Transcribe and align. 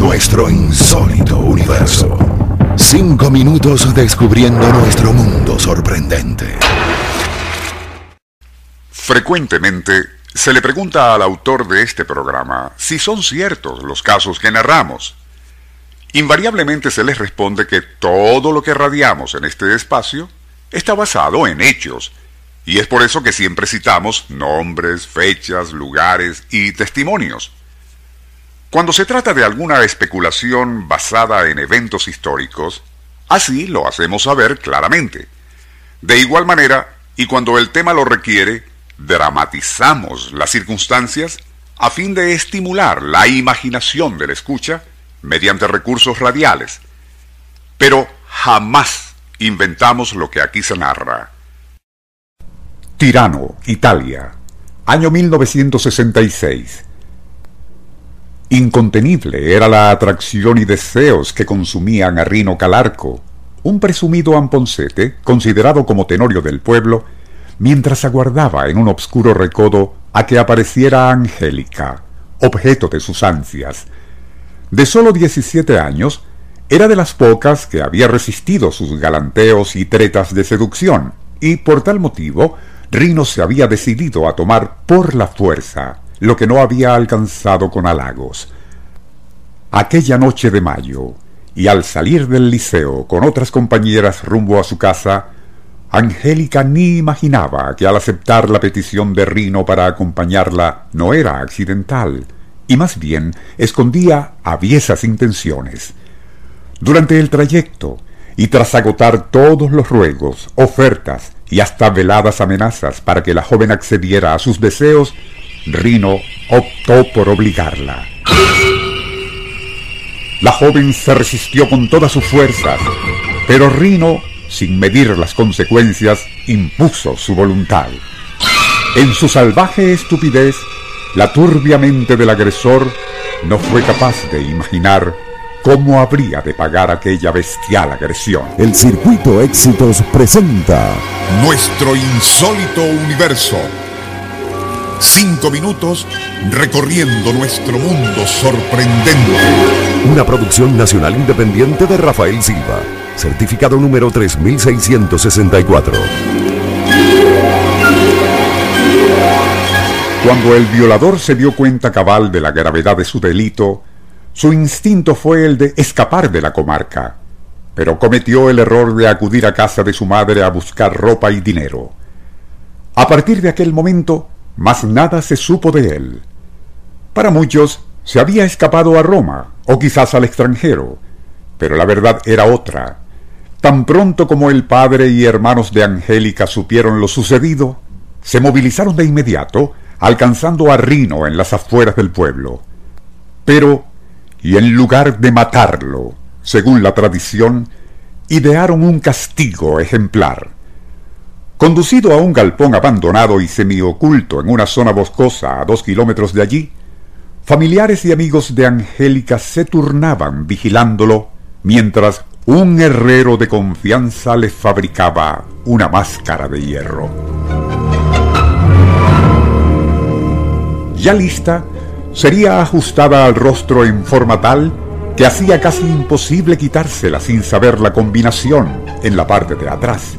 Nuestro 0.00 0.48
insólito 0.48 1.36
universo. 1.36 2.18
Cinco 2.74 3.30
minutos 3.30 3.94
descubriendo 3.94 4.66
nuestro 4.72 5.12
mundo 5.12 5.58
sorprendente. 5.58 6.58
Frecuentemente 8.90 10.04
se 10.32 10.54
le 10.54 10.62
pregunta 10.62 11.14
al 11.14 11.20
autor 11.20 11.68
de 11.68 11.82
este 11.82 12.06
programa 12.06 12.72
si 12.78 12.98
son 12.98 13.22
ciertos 13.22 13.82
los 13.82 14.02
casos 14.02 14.40
que 14.40 14.50
narramos. 14.50 15.16
Invariablemente 16.14 16.90
se 16.90 17.04
les 17.04 17.18
responde 17.18 17.66
que 17.66 17.82
todo 17.82 18.52
lo 18.52 18.62
que 18.62 18.72
radiamos 18.72 19.34
en 19.34 19.44
este 19.44 19.74
espacio 19.74 20.30
está 20.72 20.94
basado 20.94 21.46
en 21.46 21.60
hechos, 21.60 22.10
y 22.64 22.78
es 22.78 22.86
por 22.86 23.02
eso 23.02 23.22
que 23.22 23.34
siempre 23.34 23.66
citamos 23.66 24.30
nombres, 24.30 25.06
fechas, 25.06 25.72
lugares 25.72 26.44
y 26.50 26.72
testimonios. 26.72 27.52
Cuando 28.70 28.92
se 28.92 29.04
trata 29.04 29.34
de 29.34 29.44
alguna 29.44 29.82
especulación 29.82 30.86
basada 30.86 31.48
en 31.48 31.58
eventos 31.58 32.06
históricos, 32.06 32.84
así 33.28 33.66
lo 33.66 33.88
hacemos 33.88 34.22
saber 34.22 34.60
claramente. 34.60 35.26
De 36.00 36.20
igual 36.20 36.46
manera, 36.46 36.94
y 37.16 37.26
cuando 37.26 37.58
el 37.58 37.70
tema 37.70 37.92
lo 37.92 38.04
requiere, 38.04 38.62
dramatizamos 38.96 40.32
las 40.32 40.50
circunstancias 40.50 41.38
a 41.78 41.90
fin 41.90 42.14
de 42.14 42.32
estimular 42.32 43.02
la 43.02 43.26
imaginación 43.26 44.18
del 44.18 44.30
escucha 44.30 44.84
mediante 45.22 45.66
recursos 45.66 46.20
radiales. 46.20 46.80
Pero 47.76 48.06
jamás 48.28 49.14
inventamos 49.40 50.14
lo 50.14 50.30
que 50.30 50.42
aquí 50.42 50.62
se 50.62 50.76
narra. 50.76 51.32
Tirano, 52.98 53.56
Italia, 53.66 54.30
año 54.86 55.10
1966. 55.10 56.84
Incontenible 58.52 59.54
era 59.54 59.68
la 59.68 59.92
atracción 59.92 60.58
y 60.58 60.64
deseos 60.64 61.32
que 61.32 61.46
consumían 61.46 62.18
a 62.18 62.24
Rino 62.24 62.58
Calarco, 62.58 63.22
un 63.62 63.78
presumido 63.78 64.36
amponcete 64.36 65.14
considerado 65.22 65.86
como 65.86 66.08
tenorio 66.08 66.42
del 66.42 66.58
pueblo, 66.58 67.04
mientras 67.60 68.04
aguardaba 68.04 68.68
en 68.68 68.78
un 68.78 68.88
obscuro 68.88 69.34
recodo 69.34 69.94
a 70.12 70.26
que 70.26 70.36
apareciera 70.36 71.12
Angélica, 71.12 72.02
objeto 72.40 72.88
de 72.88 72.98
sus 72.98 73.22
ansias. 73.22 73.86
De 74.72 74.84
sólo 74.84 75.12
17 75.12 75.78
años, 75.78 76.24
era 76.68 76.88
de 76.88 76.96
las 76.96 77.14
pocas 77.14 77.68
que 77.68 77.82
había 77.82 78.08
resistido 78.08 78.72
sus 78.72 78.98
galanteos 78.98 79.76
y 79.76 79.84
tretas 79.84 80.34
de 80.34 80.42
seducción, 80.42 81.12
y 81.38 81.58
por 81.58 81.82
tal 81.82 82.00
motivo, 82.00 82.56
Rino 82.90 83.24
se 83.24 83.42
había 83.42 83.68
decidido 83.68 84.28
a 84.28 84.34
tomar 84.34 84.78
por 84.86 85.14
la 85.14 85.28
fuerza 85.28 86.00
lo 86.20 86.36
que 86.36 86.46
no 86.46 86.60
había 86.60 86.94
alcanzado 86.94 87.70
con 87.70 87.86
halagos. 87.86 88.52
Aquella 89.70 90.18
noche 90.18 90.50
de 90.50 90.60
mayo, 90.60 91.14
y 91.54 91.66
al 91.66 91.84
salir 91.84 92.28
del 92.28 92.50
liceo 92.50 93.06
con 93.06 93.24
otras 93.24 93.50
compañeras 93.50 94.24
rumbo 94.24 94.60
a 94.60 94.64
su 94.64 94.78
casa, 94.78 95.26
Angélica 95.90 96.62
ni 96.62 96.98
imaginaba 96.98 97.74
que 97.74 97.86
al 97.86 97.96
aceptar 97.96 98.48
la 98.48 98.60
petición 98.60 99.12
de 99.12 99.24
Rino 99.24 99.64
para 99.64 99.86
acompañarla 99.86 100.86
no 100.92 101.14
era 101.14 101.40
accidental, 101.40 102.26
y 102.68 102.76
más 102.76 102.98
bien 102.98 103.34
escondía 103.58 104.34
aviesas 104.44 105.02
intenciones. 105.02 105.94
Durante 106.80 107.18
el 107.18 107.28
trayecto, 107.28 107.98
y 108.36 108.46
tras 108.46 108.74
agotar 108.74 109.30
todos 109.30 109.70
los 109.72 109.88
ruegos, 109.88 110.48
ofertas 110.54 111.32
y 111.50 111.60
hasta 111.60 111.90
veladas 111.90 112.40
amenazas 112.40 113.00
para 113.00 113.22
que 113.22 113.34
la 113.34 113.42
joven 113.42 113.72
accediera 113.72 114.34
a 114.34 114.38
sus 114.38 114.60
deseos, 114.60 115.12
Rino 115.66 116.20
optó 116.48 117.06
por 117.12 117.28
obligarla. 117.28 118.06
La 120.42 120.52
joven 120.52 120.92
se 120.92 121.14
resistió 121.14 121.68
con 121.68 121.88
todas 121.88 122.12
sus 122.12 122.24
fuerzas, 122.24 122.80
pero 123.46 123.68
Rino 123.68 124.22
sin 124.50 124.78
medir 124.78 125.16
las 125.16 125.32
consecuencias, 125.32 126.26
impuso 126.46 127.16
su 127.16 127.34
voluntad. 127.34 127.86
En 128.96 129.14
su 129.14 129.28
salvaje 129.28 129.92
estupidez, 129.92 130.56
la 131.14 131.32
turbia 131.32 131.78
mente 131.78 132.16
del 132.16 132.28
agresor 132.28 132.92
no 133.44 133.58
fue 133.58 133.82
capaz 133.82 134.16
de 134.30 134.42
imaginar 134.42 135.14
cómo 135.62 136.00
habría 136.00 136.40
de 136.40 136.52
pagar 136.52 136.90
aquella 136.90 137.30
bestial 137.30 137.92
agresión. 137.92 138.42
El 138.58 138.74
Circuito 138.74 139.40
Éxitos 139.40 140.02
presenta 140.12 140.94
Nuestro 141.44 141.94
insólito 141.94 142.82
universo. 142.82 143.58
Cinco 145.00 145.50
minutos 145.50 146.06
recorriendo 146.50 147.32
nuestro 147.32 147.78
mundo 147.78 148.26
sorprendente. 148.26 149.32
Una 150.10 150.24
producción 150.24 150.76
nacional 150.76 151.16
independiente 151.16 151.86
de 151.86 151.96
Rafael 151.96 152.42
Silva 152.42 152.80
certificado 153.20 153.76
número 153.76 154.10
3664. 154.10 155.92
Cuando 160.24 160.56
el 160.56 160.64
violador 160.66 161.18
se 161.18 161.34
dio 161.34 161.54
cuenta 161.54 161.92
cabal 161.92 162.32
de 162.32 162.40
la 162.40 162.50
gravedad 162.50 162.96
de 162.96 163.04
su 163.04 163.20
delito, 163.20 163.82
su 164.32 164.54
instinto 164.54 165.14
fue 165.14 165.44
el 165.44 165.58
de 165.58 165.74
escapar 165.76 166.30
de 166.30 166.40
la 166.40 166.54
comarca, 166.54 167.16
pero 167.74 167.98
cometió 167.98 168.48
el 168.48 168.58
error 168.58 168.96
de 168.96 169.06
acudir 169.06 169.44
a 169.44 169.52
casa 169.52 169.82
de 169.82 169.92
su 169.92 170.06
madre 170.06 170.42
a 170.42 170.48
buscar 170.48 170.96
ropa 170.96 171.30
y 171.30 171.42
dinero. 171.42 171.90
A 172.94 173.06
partir 173.06 173.42
de 173.42 173.50
aquel 173.50 173.74
momento, 173.74 174.28
más 174.56 174.84
nada 174.84 175.22
se 175.22 175.36
supo 175.36 175.70
de 175.70 175.96
él. 175.96 176.22
Para 177.12 177.30
muchos, 177.30 177.80
se 178.04 178.20
había 178.20 178.44
escapado 178.44 178.98
a 178.98 179.02
Roma, 179.02 179.54
o 179.66 179.78
quizás 179.78 180.14
al 180.14 180.24
extranjero, 180.24 180.98
pero 181.58 181.76
la 181.76 181.84
verdad 181.84 182.20
era 182.24 182.46
otra. 182.46 182.98
Tan 183.60 183.84
pronto 183.84 184.26
como 184.26 184.50
el 184.50 184.64
padre 184.64 185.08
y 185.08 185.24
hermanos 185.24 185.72
de 185.72 185.84
Angélica 185.84 186.46
supieron 186.46 187.00
lo 187.00 187.08
sucedido, 187.08 187.78
se 188.22 188.40
movilizaron 188.40 188.96
de 188.96 189.04
inmediato, 189.04 189.72
alcanzando 189.98 190.72
a 190.72 190.76
Rino 190.76 191.26
en 191.26 191.36
las 191.36 191.52
afueras 191.52 191.96
del 191.96 192.10
pueblo. 192.10 192.62
Pero, 193.44 193.84
y 194.42 194.56
en 194.56 194.72
lugar 194.72 195.18
de 195.18 195.32
matarlo, 195.32 196.14
según 196.42 196.82
la 196.82 196.94
tradición, 196.94 197.68
idearon 198.28 198.82
un 198.82 199.00
castigo 199.00 199.80
ejemplar. 199.80 200.50
Conducido 201.60 202.14
a 202.14 202.16
un 202.16 202.32
galpón 202.32 202.74
abandonado 202.74 203.38
y 203.38 203.46
semioculto 203.46 204.40
en 204.40 204.48
una 204.48 204.64
zona 204.64 204.92
boscosa 204.92 205.60
a 205.60 205.66
dos 205.66 205.82
kilómetros 205.82 206.32
de 206.32 206.40
allí, 206.40 206.72
familiares 207.44 208.02
y 208.06 208.12
amigos 208.12 208.54
de 208.54 208.64
Angélica 208.64 209.38
se 209.38 209.66
turnaban 209.66 210.46
vigilándolo 210.46 211.28
mientras 211.62 212.24
un 212.46 212.80
herrero 212.80 213.36
de 213.36 213.46
confianza 213.46 214.38
le 214.38 214.48
fabricaba 214.48 215.44
una 215.66 215.90
máscara 215.90 216.48
de 216.48 216.62
hierro. 216.62 217.10
Ya 220.96 221.12
lista, 221.12 221.62
sería 222.14 222.62
ajustada 222.62 223.26
al 223.26 223.34
rostro 223.34 223.84
en 223.84 224.06
forma 224.06 224.40
tal 224.40 224.72
que 225.14 225.26
hacía 225.26 225.60
casi 225.60 225.82
imposible 225.82 226.56
quitársela 226.56 227.20
sin 227.20 227.42
saber 227.42 227.80
la 227.80 227.92
combinación 227.92 228.82
en 229.02 229.14
la 229.14 229.26
parte 229.26 229.56
de 229.56 229.68
atrás. 229.68 230.16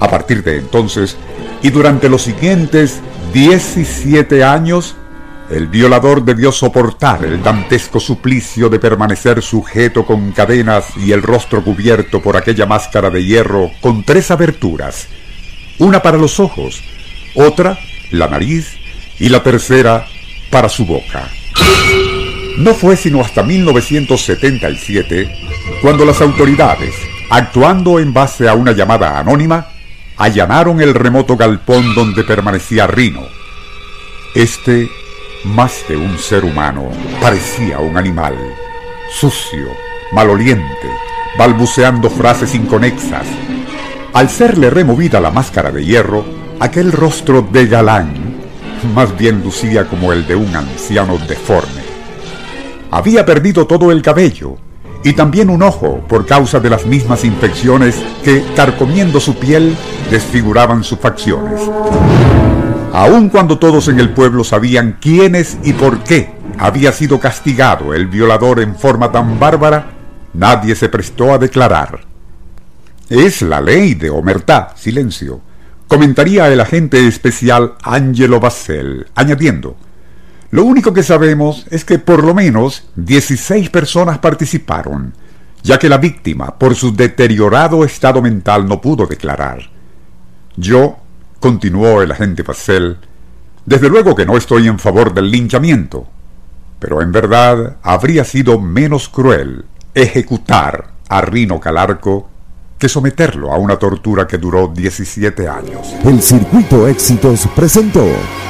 A 0.00 0.08
partir 0.08 0.42
de 0.44 0.58
entonces, 0.58 1.16
y 1.62 1.70
durante 1.70 2.08
los 2.08 2.22
siguientes 2.22 3.00
17 3.32 4.44
años, 4.44 4.96
el 5.50 5.66
violador 5.66 6.24
debió 6.24 6.52
soportar 6.52 7.24
el 7.24 7.42
dantesco 7.42 7.98
suplicio 8.00 8.68
de 8.68 8.78
permanecer 8.78 9.42
sujeto 9.42 10.04
con 10.04 10.32
cadenas 10.32 10.84
y 10.96 11.12
el 11.12 11.22
rostro 11.22 11.64
cubierto 11.64 12.20
por 12.20 12.36
aquella 12.36 12.66
máscara 12.66 13.08
de 13.10 13.24
hierro 13.24 13.70
con 13.80 14.04
tres 14.04 14.30
aberturas, 14.30 15.08
una 15.78 16.02
para 16.02 16.18
los 16.18 16.38
ojos, 16.38 16.82
otra 17.34 17.78
la 18.10 18.28
nariz 18.28 18.76
y 19.18 19.30
la 19.30 19.42
tercera 19.42 20.06
para 20.50 20.68
su 20.68 20.84
boca. 20.84 21.28
No 22.58 22.74
fue 22.74 22.96
sino 22.96 23.20
hasta 23.20 23.42
1977 23.42 25.30
cuando 25.80 26.04
las 26.04 26.20
autoridades, 26.20 26.94
actuando 27.30 28.00
en 28.00 28.12
base 28.12 28.48
a 28.48 28.54
una 28.54 28.72
llamada 28.72 29.18
anónima, 29.18 29.68
allanaron 30.18 30.80
el 30.80 30.94
remoto 30.94 31.36
galpón 31.36 31.94
donde 31.94 32.24
permanecía 32.24 32.86
Rino. 32.86 33.22
Este 34.34 34.88
más 35.44 35.84
que 35.86 35.96
un 35.96 36.18
ser 36.18 36.44
humano, 36.44 36.90
parecía 37.20 37.78
un 37.78 37.96
animal, 37.96 38.34
sucio, 39.10 39.68
maloliente, 40.12 40.88
balbuceando 41.38 42.10
frases 42.10 42.54
inconexas. 42.54 43.26
Al 44.12 44.28
serle 44.28 44.68
removida 44.68 45.20
la 45.20 45.30
máscara 45.30 45.70
de 45.70 45.84
hierro, 45.84 46.24
aquel 46.58 46.90
rostro 46.90 47.42
de 47.42 47.66
galán 47.66 48.28
más 48.94 49.16
bien 49.16 49.42
lucía 49.42 49.86
como 49.86 50.12
el 50.12 50.26
de 50.26 50.36
un 50.36 50.54
anciano 50.54 51.18
deforme. 51.18 51.82
Había 52.90 53.24
perdido 53.24 53.66
todo 53.66 53.90
el 53.90 54.02
cabello 54.02 54.56
y 55.08 55.14
también 55.14 55.48
un 55.48 55.62
ojo 55.62 56.04
por 56.06 56.26
causa 56.26 56.60
de 56.60 56.68
las 56.68 56.84
mismas 56.84 57.24
infecciones 57.24 57.96
que, 58.22 58.44
carcomiendo 58.54 59.20
su 59.20 59.36
piel, 59.36 59.74
desfiguraban 60.10 60.84
sus 60.84 60.98
facciones. 60.98 61.62
Aun 62.92 63.30
cuando 63.30 63.58
todos 63.58 63.88
en 63.88 64.00
el 64.00 64.10
pueblo 64.10 64.44
sabían 64.44 64.98
quiénes 65.00 65.56
y 65.64 65.72
por 65.72 66.04
qué 66.04 66.34
había 66.58 66.92
sido 66.92 67.18
castigado 67.18 67.94
el 67.94 68.06
violador 68.06 68.60
en 68.60 68.76
forma 68.76 69.10
tan 69.10 69.40
bárbara, 69.40 69.92
nadie 70.34 70.74
se 70.74 70.90
prestó 70.90 71.32
a 71.32 71.38
declarar. 71.38 72.00
Es 73.08 73.40
la 73.40 73.62
ley 73.62 73.94
de 73.94 74.10
Omertá, 74.10 74.74
silencio, 74.76 75.40
comentaría 75.86 76.52
el 76.52 76.60
agente 76.60 77.08
especial 77.08 77.76
Angelo 77.82 78.40
Bassel, 78.40 79.06
añadiendo, 79.14 79.74
lo 80.50 80.64
único 80.64 80.94
que 80.94 81.02
sabemos 81.02 81.66
es 81.70 81.84
que 81.84 81.98
por 81.98 82.24
lo 82.24 82.34
menos 82.34 82.88
16 82.96 83.68
personas 83.68 84.18
participaron, 84.18 85.12
ya 85.62 85.78
que 85.78 85.88
la 85.88 85.98
víctima, 85.98 86.58
por 86.58 86.74
su 86.74 86.94
deteriorado 86.94 87.84
estado 87.84 88.22
mental, 88.22 88.66
no 88.66 88.80
pudo 88.80 89.06
declarar. 89.06 89.70
Yo, 90.56 90.96
continuó 91.38 92.00
el 92.00 92.12
agente 92.12 92.42
Bassel, 92.42 92.96
desde 93.66 93.90
luego 93.90 94.14
que 94.14 94.24
no 94.24 94.38
estoy 94.38 94.68
en 94.68 94.78
favor 94.78 95.12
del 95.12 95.30
linchamiento, 95.30 96.06
pero 96.78 97.02
en 97.02 97.12
verdad 97.12 97.76
habría 97.82 98.24
sido 98.24 98.58
menos 98.58 99.10
cruel 99.10 99.66
ejecutar 99.94 100.92
a 101.10 101.20
Rino 101.20 101.60
Calarco 101.60 102.30
que 102.78 102.88
someterlo 102.88 103.52
a 103.52 103.58
una 103.58 103.76
tortura 103.76 104.26
que 104.26 104.38
duró 104.38 104.68
17 104.68 105.48
años. 105.48 105.94
El 106.04 106.22
Circuito 106.22 106.86
Éxitos 106.86 107.46
presentó 107.54 108.06